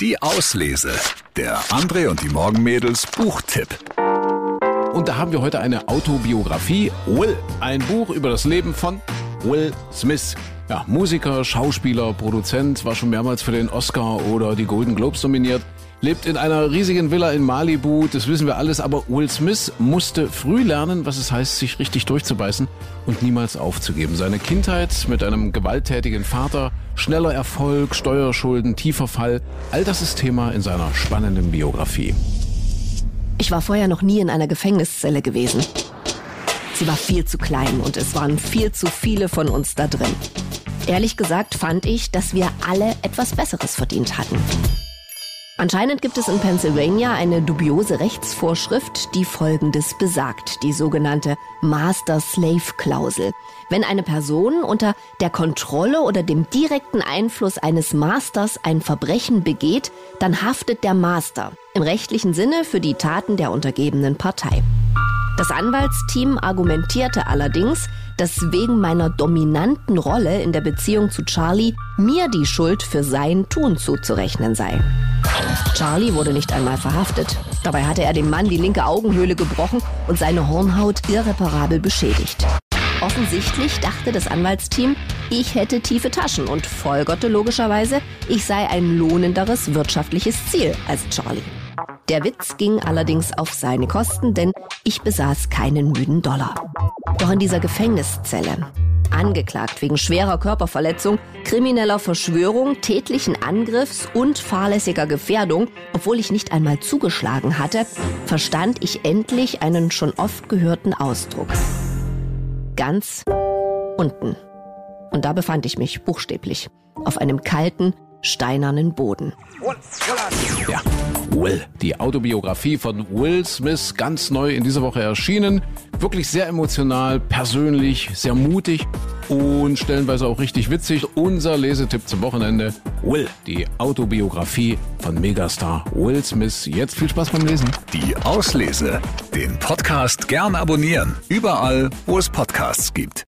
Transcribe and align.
Die 0.00 0.22
Auslese. 0.22 0.92
Der 1.36 1.58
André 1.64 2.08
und 2.08 2.22
die 2.22 2.30
Morgenmädels 2.30 3.06
Buchtipp. 3.06 3.68
Und 4.94 5.08
da 5.08 5.18
haben 5.18 5.30
wir 5.30 5.42
heute 5.42 5.60
eine 5.60 5.88
Autobiografie. 5.88 6.90
Will, 7.04 7.36
ein 7.60 7.80
Buch 7.80 8.08
über 8.08 8.30
das 8.30 8.46
Leben 8.46 8.72
von 8.72 9.02
Will 9.42 9.72
Smith. 9.92 10.36
Ja, 10.70 10.86
Musiker, 10.86 11.44
Schauspieler, 11.44 12.14
Produzent, 12.14 12.82
war 12.86 12.94
schon 12.94 13.10
mehrmals 13.10 13.42
für 13.42 13.52
den 13.52 13.68
Oscar 13.68 14.24
oder 14.24 14.56
die 14.56 14.64
Golden 14.64 14.94
Globes 14.94 15.22
nominiert. 15.22 15.60
Lebt 16.02 16.24
in 16.24 16.38
einer 16.38 16.70
riesigen 16.70 17.10
Villa 17.10 17.30
in 17.32 17.42
Malibu, 17.42 18.06
das 18.10 18.26
wissen 18.26 18.46
wir 18.46 18.56
alles, 18.56 18.80
aber 18.80 19.04
Will 19.08 19.28
Smith 19.28 19.70
musste 19.78 20.28
früh 20.28 20.62
lernen, 20.62 21.04
was 21.04 21.18
es 21.18 21.30
heißt, 21.30 21.58
sich 21.58 21.78
richtig 21.78 22.06
durchzubeißen 22.06 22.68
und 23.04 23.22
niemals 23.22 23.58
aufzugeben. 23.58 24.16
Seine 24.16 24.38
Kindheit 24.38 25.06
mit 25.08 25.22
einem 25.22 25.52
gewalttätigen 25.52 26.24
Vater, 26.24 26.72
schneller 26.94 27.34
Erfolg, 27.34 27.94
Steuerschulden, 27.94 28.76
tiefer 28.76 29.08
Fall, 29.08 29.42
all 29.72 29.84
das 29.84 30.00
ist 30.00 30.16
Thema 30.16 30.52
in 30.52 30.62
seiner 30.62 30.94
spannenden 30.94 31.50
Biografie. 31.50 32.14
Ich 33.36 33.50
war 33.50 33.60
vorher 33.60 33.86
noch 33.86 34.00
nie 34.00 34.20
in 34.20 34.30
einer 34.30 34.46
Gefängniszelle 34.46 35.20
gewesen. 35.20 35.62
Sie 36.72 36.88
war 36.88 36.96
viel 36.96 37.26
zu 37.26 37.36
klein 37.36 37.78
und 37.80 37.98
es 37.98 38.14
waren 38.14 38.38
viel 38.38 38.72
zu 38.72 38.86
viele 38.86 39.28
von 39.28 39.50
uns 39.50 39.74
da 39.74 39.86
drin. 39.86 40.14
Ehrlich 40.86 41.18
gesagt 41.18 41.56
fand 41.56 41.84
ich, 41.84 42.10
dass 42.10 42.32
wir 42.32 42.48
alle 42.66 42.92
etwas 43.02 43.36
Besseres 43.36 43.74
verdient 43.74 44.16
hatten. 44.16 44.38
Anscheinend 45.60 46.00
gibt 46.00 46.16
es 46.16 46.26
in 46.26 46.38
Pennsylvania 46.38 47.12
eine 47.12 47.42
dubiose 47.42 48.00
Rechtsvorschrift, 48.00 49.14
die 49.14 49.26
Folgendes 49.26 49.92
besagt, 49.98 50.62
die 50.62 50.72
sogenannte 50.72 51.36
Master-Slave-Klausel. 51.60 53.32
Wenn 53.68 53.84
eine 53.84 54.02
Person 54.02 54.64
unter 54.64 54.94
der 55.20 55.28
Kontrolle 55.28 56.00
oder 56.00 56.22
dem 56.22 56.48
direkten 56.48 57.02
Einfluss 57.02 57.58
eines 57.58 57.92
Masters 57.92 58.58
ein 58.62 58.80
Verbrechen 58.80 59.42
begeht, 59.42 59.92
dann 60.18 60.40
haftet 60.40 60.82
der 60.82 60.94
Master 60.94 61.52
im 61.74 61.82
rechtlichen 61.82 62.32
Sinne 62.32 62.64
für 62.64 62.80
die 62.80 62.94
Taten 62.94 63.36
der 63.36 63.50
untergebenen 63.50 64.16
Partei. 64.16 64.62
Das 65.36 65.50
Anwaltsteam 65.50 66.38
argumentierte 66.38 67.26
allerdings, 67.26 67.86
dass 68.16 68.40
wegen 68.50 68.80
meiner 68.80 69.10
dominanten 69.10 69.98
Rolle 69.98 70.42
in 70.42 70.52
der 70.52 70.62
Beziehung 70.62 71.10
zu 71.10 71.22
Charlie 71.22 71.74
mir 71.98 72.28
die 72.28 72.46
Schuld 72.46 72.82
für 72.82 73.04
sein 73.04 73.46
Tun 73.50 73.76
zuzurechnen 73.76 74.54
sei. 74.54 74.80
Charlie 75.74 76.14
wurde 76.14 76.32
nicht 76.32 76.52
einmal 76.52 76.76
verhaftet. 76.76 77.36
Dabei 77.62 77.84
hatte 77.84 78.02
er 78.02 78.12
dem 78.12 78.30
Mann 78.30 78.48
die 78.48 78.56
linke 78.56 78.84
Augenhöhle 78.84 79.34
gebrochen 79.34 79.82
und 80.08 80.18
seine 80.18 80.48
Hornhaut 80.48 81.08
irreparabel 81.08 81.80
beschädigt. 81.80 82.46
Offensichtlich 83.00 83.80
dachte 83.80 84.12
das 84.12 84.26
Anwaltsteam, 84.26 84.94
ich 85.30 85.54
hätte 85.54 85.80
tiefe 85.80 86.10
Taschen 86.10 86.46
und 86.46 86.66
folgerte 86.66 87.28
logischerweise, 87.28 88.02
ich 88.28 88.44
sei 88.44 88.68
ein 88.68 88.98
lohnenderes 88.98 89.72
wirtschaftliches 89.74 90.36
Ziel 90.50 90.74
als 90.86 91.08
Charlie. 91.08 91.42
Der 92.10 92.24
Witz 92.24 92.56
ging 92.58 92.78
allerdings 92.80 93.32
auf 93.38 93.54
seine 93.54 93.86
Kosten, 93.86 94.34
denn 94.34 94.52
ich 94.84 95.00
besaß 95.00 95.48
keinen 95.48 95.92
müden 95.92 96.20
Dollar. 96.20 96.54
Doch 97.18 97.30
in 97.30 97.38
dieser 97.38 97.60
Gefängniszelle, 97.60 98.66
angeklagt 99.10 99.82
wegen 99.82 99.96
schwerer 99.96 100.38
Körperverletzung, 100.38 101.18
krimineller 101.44 101.98
Verschwörung, 101.98 102.80
tätlichen 102.80 103.40
Angriffs 103.42 104.08
und 104.14 104.38
fahrlässiger 104.38 105.06
Gefährdung, 105.06 105.68
obwohl 105.92 106.18
ich 106.18 106.30
nicht 106.30 106.52
einmal 106.52 106.80
zugeschlagen 106.80 107.58
hatte, 107.58 107.86
verstand 108.26 108.82
ich 108.82 109.04
endlich 109.04 109.62
einen 109.62 109.90
schon 109.90 110.12
oft 110.14 110.48
gehörten 110.48 110.94
Ausdruck. 110.94 111.48
Ganz 112.76 113.24
unten. 113.96 114.36
Und 115.10 115.24
da 115.24 115.32
befand 115.32 115.66
ich 115.66 115.78
mich 115.78 116.02
buchstäblich 116.02 116.68
auf 117.04 117.18
einem 117.18 117.42
kalten, 117.42 117.94
steinernen 118.22 118.94
Boden. 118.94 119.32
Ja, 120.68 120.82
Will, 121.30 121.64
die 121.80 121.98
Autobiografie 121.98 122.76
von 122.76 123.06
Will 123.10 123.44
Smith, 123.44 123.94
ganz 123.96 124.30
neu 124.30 124.54
in 124.54 124.64
dieser 124.64 124.82
Woche 124.82 125.02
erschienen. 125.02 125.62
Wirklich 125.98 126.28
sehr 126.28 126.46
emotional, 126.48 127.20
persönlich, 127.20 128.10
sehr 128.14 128.34
mutig 128.34 128.86
und 129.28 129.78
stellenweise 129.78 130.26
auch 130.26 130.38
richtig 130.38 130.70
witzig. 130.70 131.06
Unser 131.14 131.56
Lesetipp 131.56 132.08
zum 132.08 132.22
Wochenende, 132.22 132.74
Will, 133.02 133.28
die 133.46 133.66
Autobiografie 133.78 134.78
von 134.98 135.20
Megastar 135.20 135.84
Will 135.94 136.22
Smith. 136.24 136.66
Jetzt 136.66 136.96
viel 136.96 137.08
Spaß 137.08 137.30
beim 137.30 137.46
Lesen. 137.46 137.70
Die 137.92 138.16
Auslese. 138.18 139.00
Den 139.34 139.58
Podcast 139.58 140.28
gern 140.28 140.54
abonnieren. 140.54 141.16
Überall, 141.28 141.90
wo 142.06 142.18
es 142.18 142.28
Podcasts 142.28 142.92
gibt. 142.92 143.24